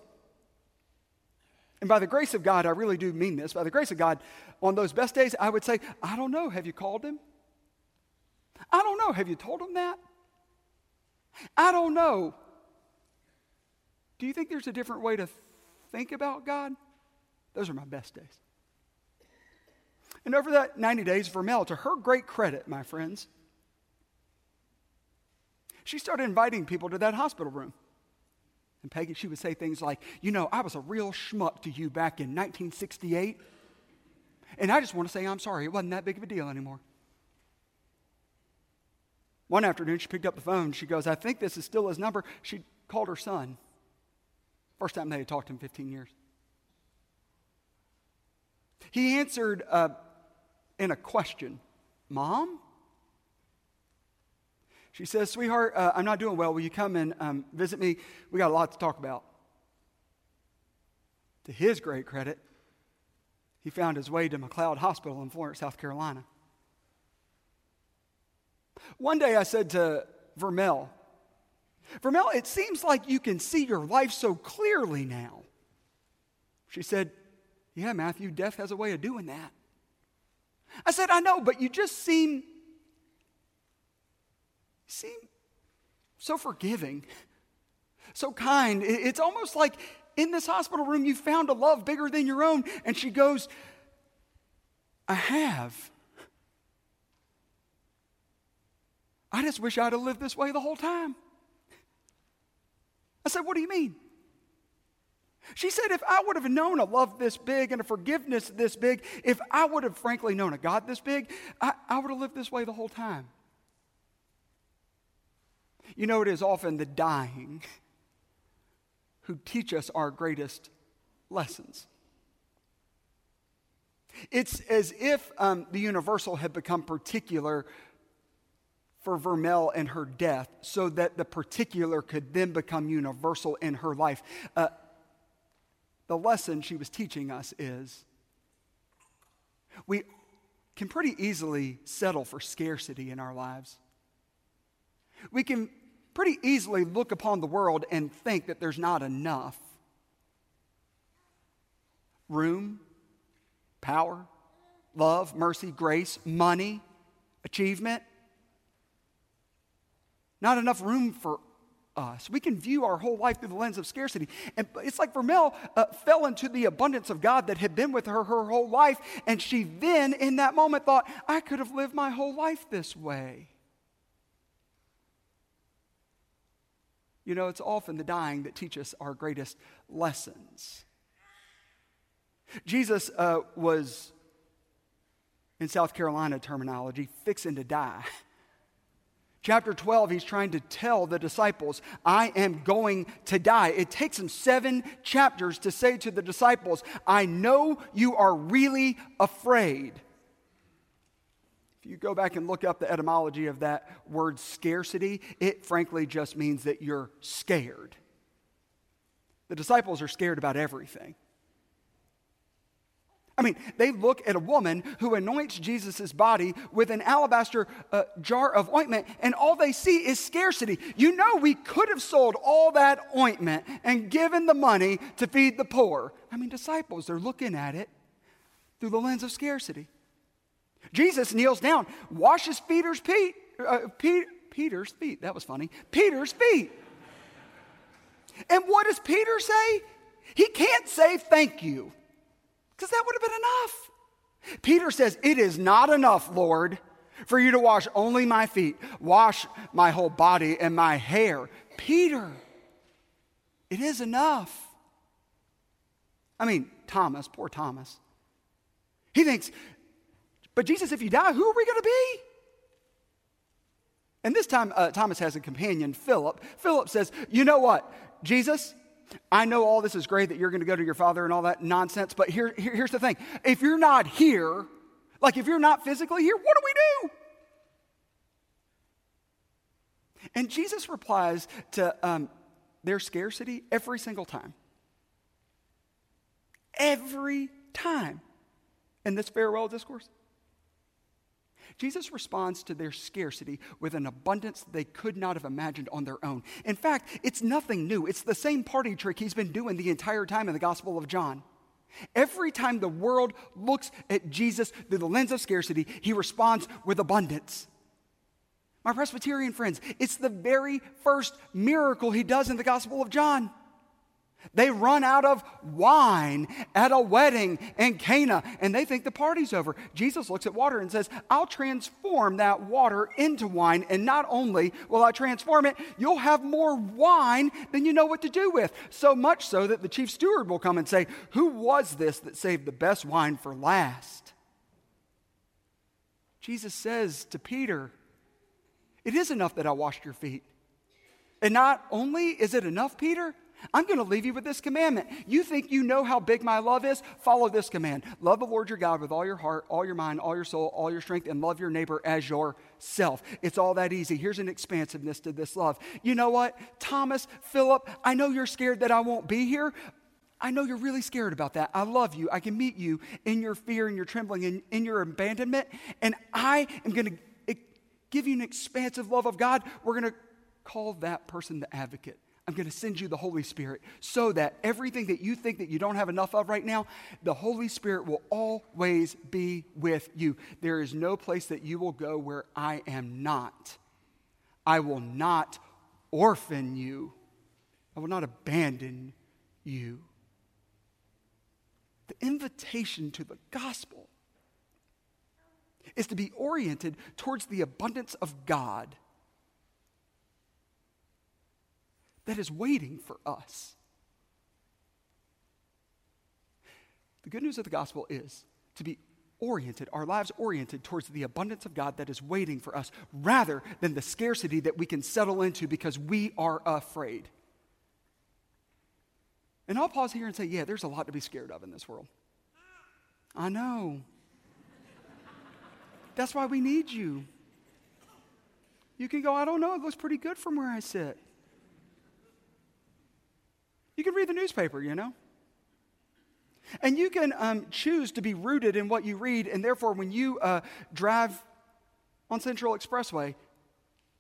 And 1.82 1.88
by 1.88 1.98
the 1.98 2.08
grace 2.08 2.36
of 2.36 2.44
God, 2.44 2.68
I 2.68 2.70
really 2.70 2.98
do 2.98 3.12
mean 3.12 3.36
this. 3.36 3.54
By 3.54 3.64
the 3.64 3.72
grace 3.72 3.92
of 3.92 3.98
God, 3.98 4.20
on 4.62 4.76
those 4.76 4.94
best 4.94 5.16
days, 5.16 5.36
I 5.40 5.50
would 5.50 5.64
say, 5.64 5.80
I 6.04 6.16
don't 6.16 6.32
know. 6.32 6.50
Have 6.50 6.68
you 6.68 6.74
called 6.74 7.04
him? 7.04 7.20
I 8.72 8.84
don't 8.84 9.00
know. 9.00 9.12
Have 9.12 9.28
you 9.28 9.36
told 9.36 9.62
him 9.62 9.74
that? 9.74 9.98
I 11.58 11.72
don't 11.72 11.94
know. 11.96 12.36
Do 14.20 14.28
you 14.28 14.34
think 14.34 14.50
there's 14.50 14.68
a 14.68 14.72
different 14.72 15.02
way 15.02 15.16
to 15.16 15.28
think 15.92 16.12
about 16.12 16.46
God? 16.46 16.74
Those 17.54 17.70
are 17.70 17.74
my 17.74 17.86
best 17.86 18.16
days. 18.16 18.40
And 20.26 20.36
over 20.36 20.52
that 20.52 20.78
90 20.78 21.04
days, 21.04 21.28
Vermel, 21.30 21.66
to 21.68 21.76
her 21.76 21.96
great 21.96 22.28
credit, 22.28 22.68
my 22.68 22.84
friends, 22.84 23.28
she 25.84 25.98
started 25.98 26.24
inviting 26.24 26.66
people 26.66 26.90
to 26.90 26.98
that 27.00 27.14
hospital 27.14 27.52
room. 27.52 27.74
And 28.84 28.92
Peggy, 28.92 29.14
she 29.14 29.28
would 29.28 29.40
say 29.40 29.54
things 29.54 29.82
like, 29.82 30.00
You 30.22 30.32
know, 30.32 30.50
I 30.52 30.62
was 30.62 30.76
a 30.76 30.80
real 30.80 31.12
schmuck 31.12 31.62
to 31.64 31.70
you 31.70 31.90
back 31.90 32.20
in 32.20 32.30
1968. 32.30 33.40
And 34.58 34.72
I 34.72 34.80
just 34.80 34.94
want 34.94 35.08
to 35.08 35.12
say 35.12 35.26
I'm 35.26 35.40
sorry. 35.40 35.66
It 35.66 35.72
wasn't 35.72 35.92
that 35.92 36.06
big 36.06 36.18
of 36.18 36.24
a 36.24 36.28
deal 36.28 36.50
anymore. 36.50 36.80
One 39.48 39.66
afternoon, 39.66 40.00
she 40.00 40.08
picked 40.08 40.26
up 40.26 40.36
the 40.36 40.42
phone. 40.42 40.72
She 40.72 40.86
goes, 40.86 41.08
I 41.08 41.16
think 41.16 41.40
this 41.40 41.58
is 41.58 41.66
still 41.66 41.88
his 41.90 42.00
number. 42.00 42.24
She 42.42 42.62
called 42.88 43.08
her 43.08 43.16
son. 43.16 43.58
First 44.80 44.96
time 44.96 45.10
they 45.10 45.18
had 45.18 45.28
talked 45.28 45.50
in 45.50 45.58
15 45.58 45.90
years. 45.90 46.10
He 48.92 49.18
answered 49.18 49.64
uh, 49.70 49.90
in 50.78 50.92
a 50.92 50.96
question 50.96 51.60
Mom? 52.10 52.60
She 54.92 55.06
says, 55.06 55.32
Sweetheart, 55.32 55.74
uh, 55.76 55.94
I'm 55.96 56.04
not 56.04 56.20
doing 56.20 56.36
well. 56.36 56.54
Will 56.54 56.60
you 56.60 56.70
come 56.70 56.98
and 56.98 57.14
um, 57.22 57.46
visit 57.54 57.80
me? 57.80 57.96
We 58.30 58.38
got 58.38 58.52
a 58.52 58.54
lot 58.54 58.74
to 58.74 58.78
talk 58.78 59.00
about. 59.00 59.24
To 61.46 61.54
his 61.54 61.80
great 61.80 62.06
credit, 62.06 62.38
he 63.64 63.70
found 63.70 63.96
his 63.96 64.12
way 64.12 64.28
to 64.28 64.38
McLeod 64.38 64.78
Hospital 64.78 65.22
in 65.22 65.30
Florence, 65.30 65.60
South 65.60 65.78
Carolina. 65.78 66.26
One 68.98 69.18
day 69.18 69.38
I 69.38 69.44
said 69.44 69.70
to 69.72 70.06
Vermel, 70.38 70.90
Vermel, 72.02 72.36
it 72.36 72.46
seems 72.46 72.84
like 72.84 73.10
you 73.10 73.20
can 73.20 73.40
see 73.40 73.66
your 73.66 73.86
life 73.86 74.12
so 74.12 74.36
clearly 74.36 75.06
now. 75.06 75.44
She 76.68 76.82
said, 76.82 77.12
yeah, 77.76 77.94
Matthew, 77.94 78.32
death 78.32 78.56
has 78.56 78.72
a 78.72 78.76
way 78.76 78.92
of 78.92 79.02
doing 79.02 79.28
that. 79.28 79.52
I 80.86 80.92
said, 80.92 81.10
I 81.10 81.20
know, 81.20 81.42
but 81.42 81.62
you 81.62 81.70
just 81.70 82.00
seem 82.00 82.44
seem 84.88 85.18
so 86.18 86.38
forgiving, 86.38 87.06
so 88.14 88.32
kind. 88.32 88.84
It's 88.84 89.20
almost 89.20 89.56
like 89.56 89.76
in 90.18 90.32
this 90.32 90.46
hospital 90.46 90.86
room 90.86 91.06
you 91.06 91.16
found 91.16 91.50
a 91.50 91.54
love 91.54 91.86
bigger 91.86 92.10
than 92.10 92.28
your 92.28 92.44
own. 92.44 92.64
And 92.86 92.96
she 92.96 93.10
goes, 93.10 93.48
I 95.08 95.14
have. 95.14 95.92
I 99.32 99.42
just 99.44 99.60
wish 99.60 99.78
I'd 99.78 99.94
have 99.94 100.02
lived 100.02 100.20
this 100.20 100.36
way 100.36 100.52
the 100.52 100.60
whole 100.60 100.76
time. 100.76 101.16
I 103.26 103.30
said, 103.30 103.42
What 103.42 103.56
do 103.56 103.62
you 103.62 103.70
mean? 103.70 103.96
She 105.56 105.70
said, 105.70 105.92
if 105.92 106.02
I 106.08 106.24
would 106.26 106.36
have 106.36 106.50
known 106.50 106.80
a 106.80 106.86
love 106.86 107.20
this 107.20 107.38
big 107.38 107.72
and 107.72 107.82
a 107.82 107.84
forgiveness 107.84 108.50
this 108.50 108.76
big, 108.76 109.04
if 109.24 109.40
I 109.50 109.66
would 109.66 109.84
have 109.84 109.98
frankly 109.98 110.36
known 110.36 110.54
a 110.54 110.58
God 110.58 110.88
this 110.88 111.00
big, 111.00 111.32
I, 111.60 111.74
I 111.90 112.00
would 112.00 112.12
have 112.12 112.20
lived 112.20 112.36
this 112.36 112.52
way 112.52 112.64
the 112.64 112.74
whole 112.74 112.90
time. 112.90 113.28
You 115.96 116.08
know, 116.08 116.22
it 116.22 116.28
is 116.28 116.42
often 116.42 116.78
the 116.78 116.86
dying 116.86 117.64
who 119.22 119.40
teach 119.46 119.74
us 119.74 119.90
our 119.94 120.12
greatest 120.12 120.70
lessons. 121.30 121.88
It's 124.30 124.60
as 124.62 124.94
if 125.00 125.32
um, 125.38 125.68
the 125.72 125.80
universal 125.80 126.36
had 126.36 126.54
become 126.54 126.84
particular 126.84 127.66
for 129.02 129.18
Vermel 129.18 129.72
and 129.74 129.90
her 129.90 130.06
death 130.06 130.50
so 130.62 130.90
that 130.90 131.18
the 131.18 131.26
particular 131.26 132.02
could 132.02 132.34
then 132.34 132.52
become 132.52 132.88
universal 132.88 133.56
in 133.56 133.76
her 133.76 133.96
life. 133.96 134.22
Uh, 134.56 134.68
the 136.12 136.18
lesson 136.18 136.62
she 136.62 136.76
was 136.76 136.90
teaching 136.90 137.32
us 137.32 137.54
is 137.58 138.04
we 139.88 140.04
can 140.76 140.90
pretty 140.90 141.16
easily 141.18 141.80
settle 141.86 142.26
for 142.26 142.42
scarcity 142.42 143.12
in 143.12 143.18
our 143.18 143.34
lives. 143.34 143.78
We 145.32 145.46
can 145.46 145.70
pretty 146.14 146.38
easily 146.44 146.84
look 146.84 147.14
upon 147.14 147.40
the 147.40 147.48
world 147.48 147.86
and 147.92 148.12
think 148.12 148.48
that 148.48 148.60
there's 148.60 148.78
not 148.78 149.02
enough 149.02 149.58
room, 152.28 152.82
power, 153.80 154.26
love, 154.94 155.34
mercy, 155.34 155.72
grace, 155.72 156.20
money, 156.26 156.82
achievement. 157.46 158.04
Not 160.42 160.58
enough 160.58 160.82
room 160.82 161.14
for 161.14 161.40
us. 162.02 162.30
We 162.30 162.40
can 162.40 162.60
view 162.60 162.84
our 162.84 162.98
whole 162.98 163.18
life 163.18 163.40
through 163.40 163.50
the 163.50 163.56
lens 163.56 163.78
of 163.78 163.88
scarcity. 163.88 164.28
And 164.58 164.68
it's 164.84 165.00
like 165.00 165.14
Vermel 165.14 165.54
uh, 165.78 165.86
fell 165.86 166.26
into 166.26 166.50
the 166.50 166.66
abundance 166.66 167.10
of 167.10 167.22
God 167.22 167.48
that 167.48 167.60
had 167.60 167.76
been 167.76 167.92
with 167.92 168.08
her 168.08 168.24
her 168.24 168.46
whole 168.46 168.70
life. 168.70 168.98
And 169.28 169.42
she 169.42 169.64
then, 169.64 170.14
in 170.14 170.38
that 170.38 170.56
moment, 170.56 170.86
thought, 170.86 171.10
I 171.28 171.40
could 171.40 171.60
have 171.60 171.74
lived 171.74 171.94
my 171.94 172.10
whole 172.10 172.36
life 172.36 172.70
this 172.70 172.96
way. 172.96 173.48
You 177.24 177.36
know, 177.36 177.48
it's 177.48 177.62
often 177.62 177.98
the 177.98 178.04
dying 178.04 178.44
that 178.44 178.56
teach 178.56 178.78
us 178.78 178.96
our 179.00 179.14
greatest 179.14 179.58
lessons. 179.88 180.86
Jesus 182.66 183.10
uh, 183.18 183.42
was, 183.56 184.12
in 185.60 185.68
South 185.70 185.94
Carolina 185.94 186.40
terminology, 186.40 187.08
fixing 187.24 187.56
to 187.56 187.64
die. 187.64 188.04
Chapter 189.44 189.74
12, 189.74 190.12
he's 190.12 190.24
trying 190.24 190.52
to 190.52 190.60
tell 190.60 191.08
the 191.08 191.18
disciples, 191.18 191.82
I 192.06 192.32
am 192.36 192.62
going 192.64 193.08
to 193.26 193.40
die. 193.40 193.70
It 193.70 193.90
takes 193.90 194.20
him 194.20 194.30
seven 194.30 194.84
chapters 195.02 195.58
to 195.60 195.72
say 195.72 195.98
to 195.98 196.12
the 196.12 196.22
disciples, 196.22 196.84
I 197.08 197.26
know 197.26 197.80
you 197.94 198.16
are 198.16 198.36
really 198.36 198.98
afraid. 199.20 199.94
If 201.80 201.90
you 201.90 201.98
go 201.98 202.14
back 202.14 202.36
and 202.36 202.48
look 202.48 202.64
up 202.64 202.80
the 202.80 202.92
etymology 202.92 203.48
of 203.48 203.62
that 203.62 203.90
word 204.08 204.38
scarcity, 204.38 205.22
it 205.40 205.66
frankly 205.66 206.06
just 206.06 206.38
means 206.38 206.66
that 206.66 206.84
you're 206.84 207.10
scared. 207.22 207.96
The 209.48 209.56
disciples 209.56 210.04
are 210.04 210.08
scared 210.08 210.38
about 210.38 210.56
everything. 210.56 211.16
I 213.42 213.44
mean, 213.44 213.56
they 213.78 213.92
look 213.92 214.22
at 214.28 214.36
a 214.36 214.40
woman 214.40 214.84
who 215.00 215.16
anoints 215.16 215.58
Jesus' 215.58 216.14
body 216.14 216.54
with 216.72 216.92
an 216.92 217.02
alabaster 217.02 217.68
uh, 217.92 218.04
jar 218.22 218.54
of 218.54 218.72
ointment, 218.72 219.08
and 219.20 219.34
all 219.34 219.56
they 219.56 219.72
see 219.72 220.06
is 220.06 220.20
scarcity. 220.20 220.78
You 220.96 221.16
know, 221.16 221.38
we 221.38 221.56
could 221.56 221.90
have 221.90 222.04
sold 222.04 222.36
all 222.44 222.72
that 222.74 223.00
ointment 223.18 223.64
and 223.84 224.12
given 224.12 224.46
the 224.46 224.54
money 224.54 225.00
to 225.18 225.26
feed 225.26 225.58
the 225.58 225.66
poor. 225.66 226.14
I 226.32 226.38
mean, 226.38 226.50
disciples, 226.50 227.08
they're 227.08 227.18
looking 227.18 227.56
at 227.56 227.74
it 227.74 227.90
through 228.80 228.92
the 228.92 229.02
lens 229.02 229.24
of 229.24 229.32
scarcity. 229.32 229.88
Jesus 230.94 231.34
kneels 231.34 231.60
down, 231.60 231.88
washes 232.12 232.60
Peter's 232.60 233.00
feet, 233.00 233.34
uh, 233.68 233.88
Peter's 234.52 234.92
feet. 234.92 235.24
That 235.24 235.34
was 235.34 235.44
funny. 235.44 235.72
Peter's 235.90 236.32
feet. 236.32 236.72
And 238.52 238.66
what 238.68 238.86
does 238.86 239.00
Peter 239.00 239.40
say? 239.40 239.82
He 240.36 240.48
can't 240.50 240.88
say 240.88 241.18
thank 241.18 241.64
you 241.64 241.92
because 242.82 242.90
that 242.90 243.04
would 243.06 243.16
have 243.22 243.30
been 243.30 243.40
enough. 243.40 244.62
Peter 244.64 244.90
says, 244.90 245.16
It 245.22 245.38
is 245.38 245.60
not 245.60 245.92
enough, 245.92 246.36
Lord, 246.36 246.80
for 247.28 247.38
you 247.38 247.52
to 247.52 247.60
wash 247.60 247.88
only 247.94 248.26
my 248.26 248.48
feet, 248.48 248.76
wash 249.00 249.46
my 249.72 249.92
whole 249.92 250.10
body 250.10 250.58
and 250.60 250.76
my 250.76 250.96
hair. 250.96 251.48
Peter, 251.78 252.32
it 253.70 253.80
is 253.80 254.02
enough. 254.02 254.68
I 256.40 256.46
mean, 256.46 256.72
Thomas, 256.88 257.28
poor 257.28 257.50
Thomas. 257.50 258.00
He 259.14 259.24
thinks, 259.24 259.52
but 260.56 260.66
Jesus, 260.66 260.92
if 260.92 261.04
you 261.04 261.10
die, 261.12 261.34
who 261.34 261.46
are 261.46 261.54
we 261.56 261.66
going 261.66 261.78
to 261.78 261.84
be? 261.84 262.20
And 264.24 264.36
this 264.36 264.48
time, 264.48 264.74
uh, 264.76 264.90
Thomas 264.90 265.20
has 265.20 265.36
a 265.36 265.40
companion, 265.40 265.94
Philip. 265.94 266.44
Philip 266.58 266.90
says, 266.90 267.12
You 267.30 267.46
know 267.46 267.60
what, 267.60 267.94
Jesus, 268.24 268.74
I 269.32 269.46
know 269.46 269.64
all 269.64 269.82
this 269.82 269.96
is 269.96 270.08
great 270.08 270.30
that 270.30 270.38
you're 270.38 270.52
going 270.52 270.62
to 270.62 270.66
go 270.66 270.76
to 270.76 270.84
your 270.84 270.94
father 270.94 271.24
and 271.24 271.34
all 271.34 271.44
that 271.44 271.64
nonsense, 271.64 272.14
but 272.14 272.30
here, 272.30 272.54
here, 272.58 272.76
here's 272.76 272.92
the 272.92 273.00
thing. 273.00 273.18
If 273.44 273.62
you're 273.62 273.78
not 273.78 274.08
here, 274.08 274.66
like 275.22 275.38
if 275.38 275.48
you're 275.48 275.60
not 275.60 275.84
physically 275.84 276.24
here, 276.24 276.36
what 276.36 276.58
do 276.58 276.62
we 276.64 276.74
do? 276.74 277.10
And 280.36 280.50
Jesus 280.50 280.90
replies 280.90 281.48
to 281.72 281.96
um, 282.04 282.30
their 282.84 283.00
scarcity 283.00 283.64
every 283.72 284.00
single 284.00 284.26
time. 284.26 284.54
Every 286.76 287.50
time 287.74 288.22
in 289.06 289.16
this 289.16 289.30
farewell 289.30 289.68
discourse. 289.68 290.08
Jesus 291.78 292.12
responds 292.12 292.64
to 292.64 292.74
their 292.74 292.92
scarcity 292.92 293.60
with 293.80 293.94
an 293.94 294.06
abundance 294.06 294.66
they 294.72 294.84
could 294.84 295.18
not 295.18 295.36
have 295.36 295.46
imagined 295.46 295.90
on 295.92 296.04
their 296.04 296.24
own. 296.24 296.44
In 296.66 296.76
fact, 296.76 297.20
it's 297.24 297.42
nothing 297.42 297.88
new. 297.88 298.06
It's 298.06 298.24
the 298.24 298.36
same 298.36 298.64
party 298.64 298.96
trick 298.96 299.20
he's 299.20 299.34
been 299.34 299.52
doing 299.52 299.78
the 299.78 299.90
entire 299.90 300.26
time 300.26 300.48
in 300.48 300.54
the 300.54 300.60
Gospel 300.60 300.98
of 300.98 301.08
John. 301.08 301.44
Every 302.16 302.52
time 302.52 302.80
the 302.80 302.88
world 302.88 303.34
looks 303.56 303.92
at 304.10 304.30
Jesus 304.30 304.72
through 304.90 305.00
the 305.00 305.08
lens 305.08 305.32
of 305.32 305.42
scarcity, 305.42 305.88
he 306.02 306.14
responds 306.14 306.68
with 306.86 307.00
abundance. 307.00 307.68
My 308.84 308.94
Presbyterian 308.94 309.54
friends, 309.54 309.80
it's 310.00 310.18
the 310.18 310.30
very 310.30 310.82
first 311.04 311.36
miracle 311.54 312.12
he 312.12 312.24
does 312.24 312.50
in 312.50 312.58
the 312.58 312.64
Gospel 312.64 313.02
of 313.02 313.10
John. 313.10 313.52
They 314.54 314.70
run 314.70 315.04
out 315.04 315.24
of 315.24 315.44
wine 315.64 316.48
at 316.76 316.92
a 316.92 317.00
wedding 317.00 317.58
in 317.78 317.98
Cana 317.98 318.44
and 318.60 318.76
they 318.76 318.86
think 318.86 319.04
the 319.04 319.12
party's 319.12 319.54
over. 319.54 319.76
Jesus 319.94 320.30
looks 320.30 320.46
at 320.46 320.54
water 320.54 320.80
and 320.80 320.92
says, 320.92 321.10
I'll 321.30 321.46
transform 321.46 322.38
that 322.38 322.64
water 322.64 323.10
into 323.18 323.48
wine. 323.48 323.86
And 323.90 324.06
not 324.06 324.26
only 324.30 324.74
will 324.90 325.04
I 325.04 325.12
transform 325.12 325.66
it, 325.66 325.76
you'll 325.98 326.18
have 326.18 326.44
more 326.44 326.76
wine 326.76 327.52
than 327.72 327.86
you 327.86 327.94
know 327.94 328.06
what 328.06 328.22
to 328.24 328.30
do 328.30 328.52
with. 328.52 328.74
So 328.90 329.16
much 329.16 329.48
so 329.48 329.68
that 329.68 329.82
the 329.82 329.90
chief 329.90 330.12
steward 330.12 330.50
will 330.50 330.60
come 330.60 330.78
and 330.78 330.88
say, 330.88 331.08
Who 331.32 331.48
was 331.48 331.96
this 331.96 332.20
that 332.20 332.36
saved 332.36 332.66
the 332.66 332.72
best 332.72 333.06
wine 333.06 333.38
for 333.38 333.56
last? 333.56 334.34
Jesus 336.42 336.74
says 336.74 337.26
to 337.26 337.40
Peter, 337.40 337.92
It 339.06 339.16
is 339.16 339.32
enough 339.32 339.56
that 339.56 339.68
I 339.68 339.72
washed 339.72 340.04
your 340.04 340.16
feet. 340.16 340.44
And 341.42 341.54
not 341.54 341.86
only 341.90 342.30
is 342.30 342.54
it 342.54 342.66
enough, 342.66 342.98
Peter, 342.98 343.34
I'm 343.74 343.86
going 343.86 343.98
to 343.98 344.04
leave 344.04 344.26
you 344.26 344.34
with 344.34 344.44
this 344.44 344.62
commandment. 344.62 345.08
You 345.28 345.44
think 345.44 345.72
you 345.72 345.84
know 345.84 346.04
how 346.04 346.20
big 346.20 346.44
my 346.44 346.60
love 346.60 346.86
is? 346.86 347.02
Follow 347.20 347.50
this 347.50 347.70
command. 347.70 348.04
Love 348.20 348.40
the 348.40 348.46
Lord 348.46 348.70
your 348.70 348.78
God 348.78 349.02
with 349.02 349.12
all 349.12 349.26
your 349.26 349.36
heart, 349.36 349.66
all 349.70 349.86
your 349.86 349.96
mind, 349.96 350.20
all 350.20 350.36
your 350.36 350.46
soul, 350.46 350.72
all 350.74 350.92
your 350.92 351.02
strength, 351.02 351.28
and 351.28 351.42
love 351.42 351.60
your 351.60 351.70
neighbor 351.70 352.02
as 352.04 352.30
yourself. 352.30 353.22
It's 353.42 353.58
all 353.58 353.74
that 353.76 353.94
easy. 353.94 354.18
Here's 354.18 354.40
an 354.40 354.50
expansiveness 354.50 355.20
to 355.22 355.32
this 355.32 355.56
love. 355.56 355.78
You 356.04 356.16
know 356.16 356.30
what? 356.30 356.58
Thomas, 356.80 357.28
Philip, 357.42 357.90
I 358.04 358.14
know 358.14 358.30
you're 358.30 358.46
scared 358.46 358.82
that 358.82 358.92
I 358.92 359.02
won't 359.02 359.28
be 359.28 359.46
here. 359.46 359.74
I 360.40 360.50
know 360.50 360.64
you're 360.64 360.78
really 360.78 361.02
scared 361.02 361.34
about 361.34 361.54
that. 361.54 361.70
I 361.74 361.84
love 361.84 362.16
you. 362.16 362.28
I 362.32 362.40
can 362.40 362.58
meet 362.58 362.76
you 362.78 363.00
in 363.26 363.42
your 363.42 363.54
fear 363.54 363.88
and 363.88 363.96
your 363.96 364.06
trembling 364.06 364.46
and 364.46 364.62
in 364.72 364.86
your 364.86 365.02
abandonment. 365.02 365.68
And 366.02 366.16
I 366.34 366.68
am 366.84 366.92
going 366.92 367.06
to 367.06 367.56
give 368.10 368.28
you 368.28 368.34
an 368.34 368.42
expansive 368.42 369.10
love 369.10 369.26
of 369.26 369.38
God. 369.38 369.64
We're 369.84 370.00
going 370.00 370.12
to 370.12 370.18
call 370.64 370.94
that 370.96 371.28
person 371.28 371.60
the 371.60 371.76
advocate. 371.76 372.20
I'm 372.52 372.58
going 372.58 372.70
to 372.70 372.78
send 372.78 373.00
you 373.00 373.08
the 373.08 373.16
Holy 373.16 373.44
Spirit 373.44 373.80
so 374.02 374.34
that 374.34 374.56
everything 374.62 375.06
that 375.06 375.22
you 375.22 375.36
think 375.36 375.60
that 375.60 375.70
you 375.70 375.80
don't 375.80 375.96
have 375.96 376.10
enough 376.10 376.36
of 376.36 376.50
right 376.50 376.66
now, 376.66 376.86
the 377.24 377.34
Holy 377.34 377.70
Spirit 377.70 378.06
will 378.06 378.22
always 378.30 379.16
be 379.16 379.64
with 379.74 380.10
you. 380.18 380.36
There 380.60 380.82
is 380.82 380.94
no 380.94 381.16
place 381.16 381.46
that 381.46 381.64
you 381.64 381.80
will 381.80 381.94
go 381.94 382.18
where 382.18 382.44
I 382.54 382.82
am 382.88 383.24
not. 383.24 383.78
I 384.66 384.82
will 384.82 385.00
not 385.00 385.60
orphan 386.12 386.76
you. 386.76 387.14
I 387.96 388.02
will 388.02 388.10
not 388.10 388.26
abandon 388.26 389.14
you. 389.64 390.00
The 392.10 392.16
invitation 392.20 393.12
to 393.12 393.24
the 393.24 393.38
gospel 393.52 394.10
is 395.96 396.06
to 396.08 396.16
be 396.16 396.34
oriented 396.36 396.98
towards 397.16 397.46
the 397.46 397.62
abundance 397.62 398.14
of 398.16 398.46
God 398.46 398.98
that 402.26 402.38
is 402.38 402.52
waiting 402.52 403.00
for 403.00 403.18
us. 403.26 403.76
The 407.24 407.30
good 407.30 407.44
news 407.44 407.58
of 407.58 407.64
the 407.64 407.70
gospel 407.70 408.08
is 408.10 408.46
to 408.76 408.84
be 408.84 408.98
oriented, 409.40 409.90
our 409.92 410.06
lives 410.06 410.32
oriented 410.38 410.84
towards 410.84 411.08
the 411.10 411.24
abundance 411.24 411.66
of 411.66 411.74
God 411.74 411.98
that 411.98 412.10
is 412.10 412.22
waiting 412.22 412.60
for 412.60 412.78
us, 412.78 412.92
rather 413.12 413.64
than 413.80 413.94
the 413.94 414.02
scarcity 414.02 414.60
that 414.62 414.78
we 414.78 414.86
can 414.86 415.02
settle 415.02 415.42
into 415.42 415.68
because 415.68 415.98
we 415.98 416.32
are 416.38 416.62
afraid. 416.66 417.28
And 419.68 419.78
I'll 419.78 419.90
pause 419.90 420.14
here 420.14 420.28
and 420.28 420.36
say, 420.36 420.46
yeah, 420.46 420.66
there's 420.66 420.84
a 420.84 420.88
lot 420.88 421.08
to 421.08 421.12
be 421.12 421.20
scared 421.20 421.52
of 421.52 421.64
in 421.64 421.72
this 421.72 421.88
world. 421.88 422.08
I 423.36 423.50
know. 423.50 424.02
That's 426.16 426.36
why 426.36 426.46
we 426.46 426.60
need 426.60 426.90
you. 426.90 427.26
You 428.98 429.08
can 429.08 429.22
go, 429.22 429.34
I 429.34 429.46
don't 429.46 429.62
know, 429.62 429.74
it 429.74 429.82
looks 429.82 429.96
pretty 429.96 430.18
good 430.18 430.38
from 430.38 430.56
where 430.56 430.70
I 430.70 430.82
sit. 430.82 431.18
You 434.02 434.06
can 434.06 434.16
read 434.16 434.30
the 434.30 434.34
newspaper, 434.34 434.82
you 434.82 434.96
know. 434.96 435.14
And 436.82 436.98
you 436.98 437.12
can 437.12 437.36
um, 437.38 437.68
choose 437.70 438.12
to 438.14 438.22
be 438.24 438.34
rooted 438.34 438.76
in 438.76 438.88
what 438.88 439.06
you 439.06 439.16
read, 439.16 439.46
and 439.46 439.64
therefore, 439.64 439.94
when 439.94 440.12
you 440.12 440.40
uh, 440.40 440.62
drive 440.92 441.40
on 442.32 442.40
Central 442.40 442.76
Expressway, 442.76 443.36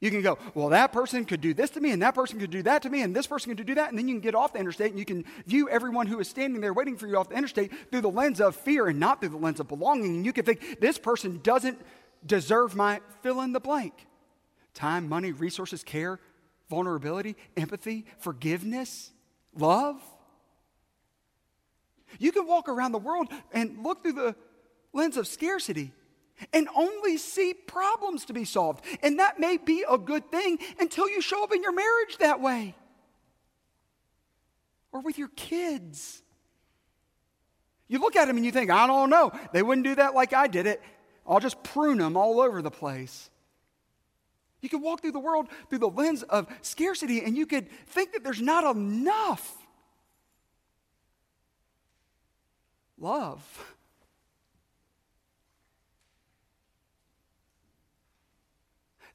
You 0.02 0.10
can 0.10 0.24
go, 0.24 0.40
well, 0.56 0.70
that 0.70 0.92
person 0.92 1.26
could 1.26 1.42
do 1.42 1.54
this 1.54 1.70
to 1.72 1.80
me, 1.80 1.92
and 1.92 2.02
that 2.02 2.16
person 2.16 2.40
could 2.40 2.50
do 2.50 2.64
that 2.64 2.82
to 2.82 2.90
me, 2.90 3.04
and 3.04 3.16
this 3.16 3.28
person 3.28 3.56
could 3.56 3.68
do 3.68 3.76
that. 3.76 3.90
And 3.90 3.98
then 3.98 4.08
you 4.08 4.16
can 4.16 4.22
get 4.22 4.34
off 4.34 4.52
the 4.52 4.60
interstate 4.60 4.90
and 4.90 4.98
you 4.98 5.06
can 5.06 5.24
view 5.46 5.70
everyone 5.70 6.08
who 6.08 6.20
is 6.20 6.28
standing 6.28 6.60
there 6.60 6.74
waiting 6.74 6.98
for 6.98 7.06
you 7.06 7.16
off 7.18 7.30
the 7.30 7.38
interstate 7.38 7.72
through 7.92 8.02
the 8.02 8.10
lens 8.10 8.42
of 8.42 8.56
fear 8.56 8.88
and 8.88 9.00
not 9.00 9.20
through 9.20 9.30
the 9.30 9.38
lens 9.38 9.60
of 9.60 9.68
belonging. 9.68 10.16
And 10.16 10.26
you 10.26 10.34
can 10.34 10.44
think, 10.44 10.82
this 10.82 10.98
person 10.98 11.40
doesn't 11.44 11.80
deserve 12.26 12.76
my 12.76 13.00
fill 13.22 13.42
in 13.42 13.54
the 13.54 13.60
blank 13.60 14.08
time, 14.74 15.08
money, 15.08 15.34
resources, 15.34 15.84
care, 15.84 16.20
vulnerability, 16.70 17.36
empathy, 17.56 18.06
forgiveness, 18.18 19.12
love. 19.56 20.02
You 22.20 22.32
can 22.32 22.46
walk 22.46 22.68
around 22.68 22.92
the 22.92 23.00
world 23.00 23.28
and 23.52 23.84
look 23.84 24.04
through 24.04 24.14
the 24.14 24.36
lens 24.94 25.18
of 25.18 25.28
scarcity 25.28 25.94
and 26.54 26.68
only 26.76 27.18
see 27.18 27.54
problems 27.54 28.26
to 28.26 28.34
be 28.34 28.46
solved. 28.46 28.84
And 29.02 29.20
that 29.20 29.40
may 29.40 29.58
be 29.58 29.86
a 29.90 29.98
good 29.98 30.30
thing 30.32 30.60
until 30.80 31.10
you 31.10 31.22
show 31.22 31.44
up 31.44 31.54
in 31.54 31.62
your 31.62 31.74
marriage 31.74 32.18
that 32.20 32.42
way 32.42 32.76
or 34.92 35.02
with 35.02 35.18
your 35.18 35.30
kids. 35.30 36.22
You 37.88 38.00
look 38.00 38.16
at 38.16 38.26
them 38.26 38.38
and 38.38 38.46
you 38.46 38.52
think, 38.52 38.72
I 38.72 38.88
don't 38.88 39.10
know, 39.10 39.32
they 39.52 39.62
wouldn't 39.62 39.86
do 39.86 39.96
that 39.96 40.14
like 40.14 40.34
I 40.34 40.48
did 40.48 40.66
it. 40.66 40.82
I'll 41.28 41.40
just 41.40 41.62
prune 41.64 41.98
them 41.98 42.18
all 42.18 42.42
over 42.42 42.62
the 42.62 42.72
place. 42.72 43.30
You 44.62 44.70
could 44.70 44.82
walk 44.82 45.02
through 45.02 45.12
the 45.12 45.20
world 45.20 45.48
through 45.70 45.80
the 45.80 45.90
lens 45.90 46.24
of 46.24 46.48
scarcity 46.62 47.24
and 47.24 47.36
you 47.36 47.46
could 47.46 47.70
think 47.88 48.14
that 48.14 48.24
there's 48.24 48.42
not 48.42 48.64
enough 48.76 49.58
love. 52.98 53.76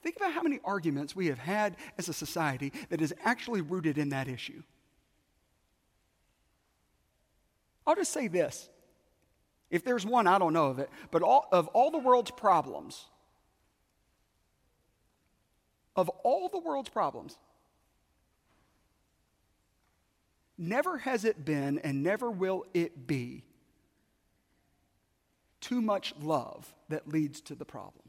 Think 0.02 0.16
about 0.16 0.32
how 0.32 0.42
many 0.42 0.60
arguments 0.64 1.16
we 1.16 1.26
have 1.26 1.38
had 1.38 1.76
as 1.98 2.08
a 2.08 2.12
society 2.12 2.72
that 2.90 3.00
is 3.00 3.12
actually 3.24 3.60
rooted 3.60 3.98
in 3.98 4.10
that 4.10 4.28
issue. 4.28 4.62
I'll 7.86 7.96
just 7.96 8.12
say 8.12 8.28
this. 8.28 8.68
If 9.68 9.84
there's 9.84 10.06
one, 10.06 10.26
I 10.26 10.38
don't 10.38 10.52
know 10.52 10.66
of 10.66 10.78
it, 10.78 10.90
but 11.10 11.22
all, 11.22 11.48
of 11.50 11.66
all 11.68 11.90
the 11.90 11.98
world's 11.98 12.30
problems, 12.30 13.06
of 15.96 16.08
all 16.22 16.48
the 16.48 16.58
world's 16.58 16.88
problems, 16.88 17.38
never 20.58 20.98
has 20.98 21.24
it 21.24 21.44
been 21.44 21.78
and 21.78 22.02
never 22.02 22.30
will 22.30 22.64
it 22.74 23.06
be 23.06 23.44
too 25.60 25.80
much 25.80 26.14
love 26.20 26.72
that 26.88 27.08
leads 27.08 27.40
to 27.40 27.54
the 27.54 27.64
problem. 27.64 28.04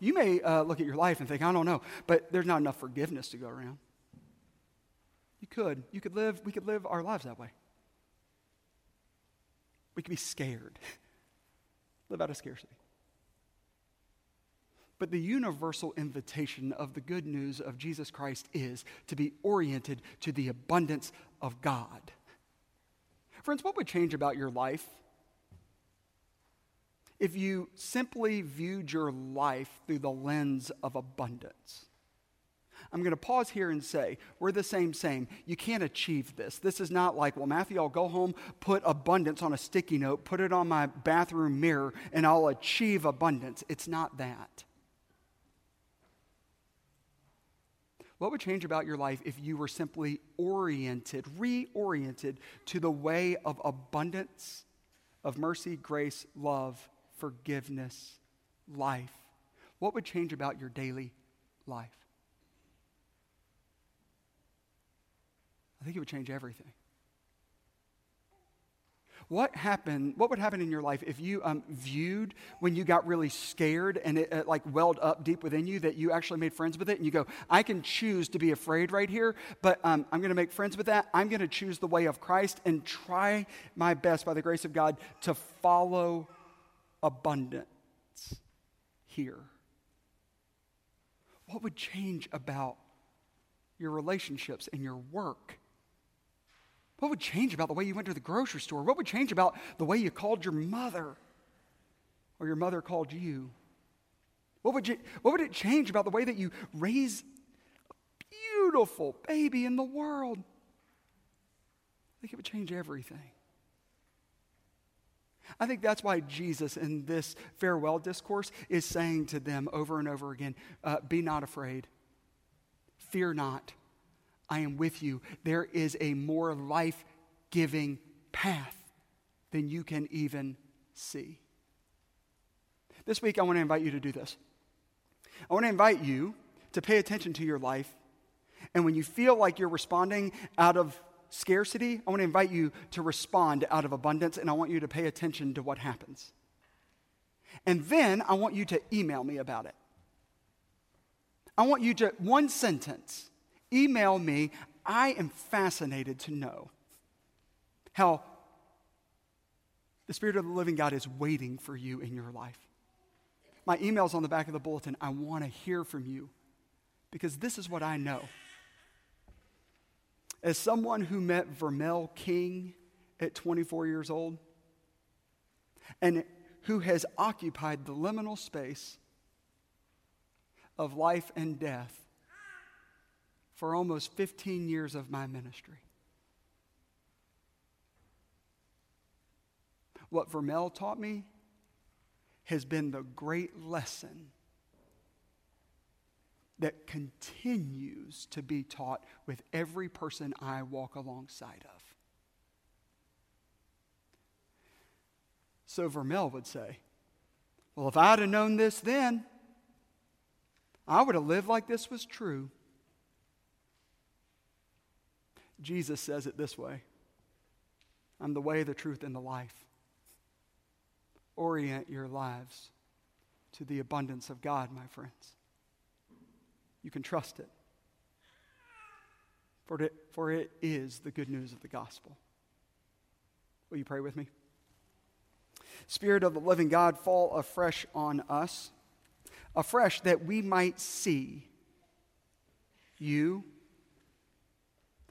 You 0.00 0.14
may 0.14 0.40
uh, 0.40 0.62
look 0.62 0.80
at 0.80 0.86
your 0.86 0.96
life 0.96 1.20
and 1.20 1.28
think, 1.28 1.42
I 1.42 1.52
don't 1.52 1.64
know, 1.64 1.80
but 2.08 2.32
there's 2.32 2.46
not 2.46 2.56
enough 2.56 2.80
forgiveness 2.80 3.28
to 3.28 3.36
go 3.36 3.46
around. 3.46 3.78
You 5.40 5.46
could. 5.46 5.84
You 5.92 6.00
could 6.00 6.16
live, 6.16 6.40
we 6.44 6.50
could 6.50 6.66
live 6.66 6.86
our 6.86 7.04
lives 7.04 7.24
that 7.24 7.38
way. 7.38 7.50
We 9.94 10.02
could 10.02 10.10
be 10.10 10.16
scared, 10.16 10.78
live 12.08 12.20
out 12.20 12.30
of 12.30 12.36
scarcity. 12.36 12.72
But 15.02 15.10
the 15.10 15.18
universal 15.18 15.92
invitation 15.96 16.70
of 16.74 16.94
the 16.94 17.00
good 17.00 17.26
news 17.26 17.60
of 17.60 17.76
Jesus 17.76 18.08
Christ 18.08 18.48
is 18.52 18.84
to 19.08 19.16
be 19.16 19.32
oriented 19.42 20.00
to 20.20 20.30
the 20.30 20.46
abundance 20.46 21.10
of 21.40 21.60
God. 21.60 22.12
Friends, 23.42 23.64
what 23.64 23.76
would 23.76 23.88
change 23.88 24.14
about 24.14 24.36
your 24.36 24.48
life 24.48 24.86
if 27.18 27.36
you 27.36 27.68
simply 27.74 28.42
viewed 28.42 28.92
your 28.92 29.10
life 29.10 29.68
through 29.88 29.98
the 29.98 30.08
lens 30.08 30.70
of 30.84 30.94
abundance. 30.94 31.86
I'm 32.92 33.00
going 33.00 33.10
to 33.10 33.16
pause 33.16 33.48
here 33.48 33.70
and 33.70 33.82
say, 33.82 34.18
we're 34.38 34.52
the 34.52 34.62
same, 34.62 34.94
same. 34.94 35.26
You 35.46 35.56
can't 35.56 35.82
achieve 35.82 36.36
this. 36.36 36.60
This 36.60 36.80
is 36.80 36.92
not 36.92 37.16
like, 37.16 37.36
well, 37.36 37.48
Matthew, 37.48 37.80
I'll 37.80 37.88
go 37.88 38.06
home, 38.06 38.36
put 38.60 38.84
abundance 38.86 39.42
on 39.42 39.52
a 39.52 39.58
sticky 39.58 39.98
note, 39.98 40.24
put 40.24 40.38
it 40.38 40.52
on 40.52 40.68
my 40.68 40.86
bathroom 40.86 41.60
mirror, 41.60 41.92
and 42.12 42.24
I'll 42.24 42.46
achieve 42.46 43.04
abundance. 43.04 43.64
It's 43.68 43.88
not 43.88 44.18
that. 44.18 44.62
What 48.22 48.30
would 48.30 48.40
change 48.40 48.64
about 48.64 48.86
your 48.86 48.96
life 48.96 49.20
if 49.24 49.34
you 49.40 49.56
were 49.56 49.66
simply 49.66 50.20
oriented, 50.36 51.24
reoriented 51.36 52.36
to 52.66 52.78
the 52.78 52.88
way 52.88 53.34
of 53.44 53.60
abundance, 53.64 54.64
of 55.24 55.38
mercy, 55.38 55.74
grace, 55.74 56.24
love, 56.36 56.88
forgiveness, 57.18 58.20
life, 58.72 59.10
what 59.80 59.92
would 59.94 60.04
change 60.04 60.32
about 60.32 60.60
your 60.60 60.68
daily 60.68 61.12
life? 61.66 61.90
I 65.80 65.84
think 65.84 65.96
it 65.96 65.98
would 65.98 66.06
change 66.06 66.30
everything. 66.30 66.72
What 69.28 69.54
happened? 69.56 70.14
What 70.16 70.30
would 70.30 70.38
happen 70.38 70.60
in 70.60 70.70
your 70.70 70.82
life 70.82 71.02
if 71.06 71.20
you 71.20 71.42
um, 71.44 71.62
viewed 71.68 72.34
when 72.60 72.76
you 72.76 72.84
got 72.84 73.06
really 73.06 73.28
scared 73.28 74.00
and 74.04 74.18
it, 74.18 74.32
it, 74.32 74.48
like 74.48 74.62
welled 74.72 74.98
up 75.00 75.24
deep 75.24 75.42
within 75.42 75.66
you 75.66 75.80
that 75.80 75.96
you 75.96 76.12
actually 76.12 76.40
made 76.40 76.52
friends 76.52 76.78
with 76.78 76.90
it 76.90 76.98
and 76.98 77.04
you 77.04 77.10
go, 77.10 77.26
I 77.48 77.62
can 77.62 77.82
choose 77.82 78.28
to 78.30 78.38
be 78.38 78.50
afraid 78.50 78.92
right 78.92 79.08
here, 79.08 79.34
but 79.62 79.80
um, 79.84 80.04
I'm 80.12 80.20
going 80.20 80.30
to 80.30 80.34
make 80.34 80.52
friends 80.52 80.76
with 80.76 80.86
that. 80.86 81.08
I'm 81.14 81.28
going 81.28 81.40
to 81.40 81.48
choose 81.48 81.78
the 81.78 81.86
way 81.86 82.06
of 82.06 82.20
Christ 82.20 82.60
and 82.64 82.84
try 82.84 83.46
my 83.76 83.94
best 83.94 84.26
by 84.26 84.34
the 84.34 84.42
grace 84.42 84.64
of 84.64 84.72
God 84.72 84.96
to 85.22 85.34
follow 85.34 86.28
abundance 87.02 87.66
here? 89.06 89.40
What 91.46 91.62
would 91.62 91.76
change 91.76 92.28
about 92.32 92.76
your 93.78 93.90
relationships 93.90 94.68
and 94.72 94.82
your 94.82 94.96
work? 94.96 95.58
What 97.02 97.10
would 97.10 97.18
change 97.18 97.52
about 97.52 97.66
the 97.66 97.74
way 97.74 97.82
you 97.82 97.96
went 97.96 98.06
to 98.06 98.14
the 98.14 98.20
grocery 98.20 98.60
store? 98.60 98.84
What 98.84 98.96
would 98.96 99.06
change 99.06 99.32
about 99.32 99.56
the 99.76 99.84
way 99.84 99.96
you 99.96 100.08
called 100.08 100.44
your 100.44 100.54
mother 100.54 101.16
or 102.38 102.46
your 102.46 102.54
mother 102.54 102.80
called 102.80 103.12
you? 103.12 103.50
What 104.62 104.72
would, 104.74 104.86
you, 104.86 104.98
what 105.22 105.32
would 105.32 105.40
it 105.40 105.50
change 105.50 105.90
about 105.90 106.04
the 106.04 106.12
way 106.12 106.24
that 106.24 106.36
you 106.36 106.52
raise 106.72 107.24
a 107.90 107.94
beautiful 108.30 109.16
baby 109.26 109.64
in 109.64 109.74
the 109.74 109.82
world? 109.82 110.38
I 110.38 112.14
think 112.20 112.34
it 112.34 112.36
would 112.36 112.44
change 112.44 112.70
everything. 112.70 113.32
I 115.58 115.66
think 115.66 115.82
that's 115.82 116.04
why 116.04 116.20
Jesus, 116.20 116.76
in 116.76 117.04
this 117.04 117.34
farewell 117.56 117.98
discourse, 117.98 118.52
is 118.68 118.84
saying 118.84 119.26
to 119.26 119.40
them 119.40 119.68
over 119.72 119.98
and 119.98 120.06
over 120.06 120.30
again 120.30 120.54
uh, 120.84 120.98
Be 121.00 121.20
not 121.20 121.42
afraid, 121.42 121.88
fear 123.10 123.34
not. 123.34 123.72
I 124.52 124.58
am 124.58 124.76
with 124.76 125.02
you. 125.02 125.22
There 125.44 125.64
is 125.72 125.96
a 125.98 126.12
more 126.12 126.54
life 126.54 127.06
giving 127.50 127.98
path 128.32 128.76
than 129.50 129.70
you 129.70 129.82
can 129.82 130.06
even 130.10 130.58
see. 130.92 131.38
This 133.06 133.22
week, 133.22 133.38
I 133.38 133.42
want 133.44 133.56
to 133.56 133.62
invite 133.62 133.80
you 133.80 133.92
to 133.92 133.98
do 133.98 134.12
this. 134.12 134.36
I 135.50 135.54
want 135.54 135.64
to 135.64 135.70
invite 135.70 136.04
you 136.04 136.34
to 136.72 136.82
pay 136.82 136.98
attention 136.98 137.32
to 137.32 137.44
your 137.44 137.58
life. 137.58 137.90
And 138.74 138.84
when 138.84 138.94
you 138.94 139.02
feel 139.02 139.34
like 139.36 139.58
you're 139.58 139.70
responding 139.70 140.32
out 140.58 140.76
of 140.76 141.00
scarcity, 141.30 142.02
I 142.06 142.10
want 142.10 142.20
to 142.20 142.24
invite 142.24 142.50
you 142.50 142.72
to 142.90 143.00
respond 143.00 143.64
out 143.70 143.86
of 143.86 143.92
abundance, 143.92 144.36
and 144.36 144.50
I 144.50 144.52
want 144.52 144.70
you 144.70 144.80
to 144.80 144.88
pay 144.88 145.06
attention 145.06 145.54
to 145.54 145.62
what 145.62 145.78
happens. 145.78 146.30
And 147.64 147.86
then 147.86 148.22
I 148.28 148.34
want 148.34 148.54
you 148.54 148.66
to 148.66 148.82
email 148.92 149.24
me 149.24 149.38
about 149.38 149.64
it. 149.64 149.74
I 151.56 151.66
want 151.66 151.82
you 151.82 151.94
to, 151.94 152.12
one 152.18 152.50
sentence, 152.50 153.30
email 153.72 154.18
me. 154.18 154.50
I 154.84 155.12
am 155.12 155.28
fascinated 155.28 156.18
to 156.20 156.32
know 156.32 156.70
how 157.92 158.22
the 160.06 160.14
Spirit 160.14 160.36
of 160.36 160.44
the 160.44 160.50
living 160.50 160.74
God 160.74 160.92
is 160.92 161.06
waiting 161.06 161.58
for 161.58 161.76
you 161.76 162.00
in 162.00 162.14
your 162.14 162.30
life. 162.32 162.58
My 163.64 163.78
email's 163.80 164.14
on 164.14 164.22
the 164.22 164.28
back 164.28 164.48
of 164.48 164.52
the 164.52 164.58
bulletin. 164.58 164.96
I 165.00 165.10
want 165.10 165.44
to 165.44 165.50
hear 165.50 165.84
from 165.84 166.04
you 166.04 166.28
because 167.10 167.36
this 167.36 167.58
is 167.58 167.70
what 167.70 167.82
I 167.82 167.96
know. 167.96 168.22
As 170.42 170.58
someone 170.58 171.02
who 171.02 171.20
met 171.20 171.56
Vermel 171.56 172.12
King 172.16 172.74
at 173.20 173.34
24 173.34 173.86
years 173.86 174.10
old 174.10 174.38
and 176.00 176.24
who 176.62 176.80
has 176.80 177.06
occupied 177.16 177.86
the 177.86 177.94
liminal 177.94 178.36
space 178.36 178.98
of 180.78 180.96
life 180.96 181.30
and 181.36 181.58
death 181.58 182.01
for 183.62 183.76
almost 183.76 184.12
15 184.14 184.68
years 184.68 184.96
of 184.96 185.08
my 185.08 185.28
ministry. 185.28 185.78
What 190.08 190.32
Vermel 190.32 190.74
taught 190.74 190.98
me 190.98 191.26
has 192.42 192.64
been 192.64 192.90
the 192.90 193.02
great 193.02 193.56
lesson 193.56 194.32
that 196.58 196.88
continues 196.88 198.26
to 198.32 198.42
be 198.42 198.64
taught 198.64 199.04
with 199.26 199.44
every 199.52 199.88
person 199.88 200.34
I 200.40 200.64
walk 200.64 200.96
alongside 200.96 201.64
of. 201.64 201.82
So 205.66 205.88
Vermel 205.88 206.32
would 206.32 206.48
say, 206.48 206.78
Well, 207.76 207.86
if 207.86 207.96
I'd 207.96 208.18
have 208.18 208.28
known 208.28 208.56
this 208.56 208.80
then, 208.80 209.24
I 210.88 211.02
would 211.02 211.14
have 211.14 211.28
lived 211.28 211.46
like 211.46 211.68
this 211.68 211.92
was 211.92 212.04
true. 212.04 212.50
Jesus 215.62 216.00
says 216.00 216.26
it 216.26 216.36
this 216.36 216.58
way 216.58 216.82
I'm 218.20 218.34
the 218.34 218.40
way, 218.40 218.62
the 218.62 218.74
truth, 218.74 219.02
and 219.02 219.14
the 219.14 219.20
life. 219.20 219.54
Orient 221.34 221.88
your 221.88 222.08
lives 222.08 222.70
to 223.52 223.64
the 223.64 223.78
abundance 223.78 224.30
of 224.30 224.42
God, 224.42 224.70
my 224.72 224.86
friends. 224.90 225.36
You 226.82 226.90
can 226.90 227.02
trust 227.02 227.38
it. 227.40 227.48
For 229.66 229.80
it, 229.80 229.94
for 230.10 230.30
it 230.30 230.50
is 230.60 230.98
the 230.98 231.10
good 231.10 231.30
news 231.30 231.52
of 231.52 231.60
the 231.60 231.68
gospel. 231.68 232.16
Will 233.70 233.78
you 233.78 233.84
pray 233.84 234.00
with 234.00 234.16
me? 234.16 234.26
Spirit 235.86 236.22
of 236.22 236.34
the 236.34 236.40
living 236.40 236.68
God, 236.68 236.98
fall 236.98 237.32
afresh 237.32 237.86
on 237.94 238.22
us, 238.28 238.70
afresh 239.56 240.00
that 240.02 240.24
we 240.24 240.42
might 240.42 240.78
see 240.78 241.46
you 242.98 243.44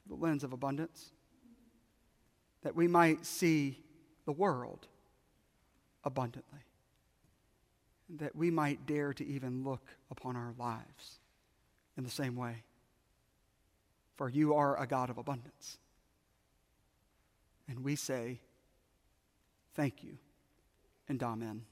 the 0.06 0.14
lens 0.14 0.44
of 0.44 0.52
abundance, 0.52 1.12
that 2.62 2.74
we 2.74 2.86
might 2.86 3.24
see 3.26 3.78
the 4.24 4.32
world 4.32 4.86
abundantly, 6.04 6.60
that 8.08 8.34
we 8.36 8.50
might 8.50 8.86
dare 8.86 9.12
to 9.12 9.26
even 9.26 9.64
look 9.64 9.86
upon 10.10 10.36
our 10.36 10.54
lives 10.58 11.18
in 11.96 12.04
the 12.04 12.10
same 12.10 12.36
way. 12.36 12.62
For 14.16 14.28
you 14.28 14.54
are 14.54 14.80
a 14.80 14.86
God 14.86 15.10
of 15.10 15.18
abundance. 15.18 15.78
And 17.68 17.82
we 17.82 17.96
say, 17.96 18.40
Thank 19.74 20.04
you 20.04 20.18
and 21.08 21.22
Amen. 21.22 21.62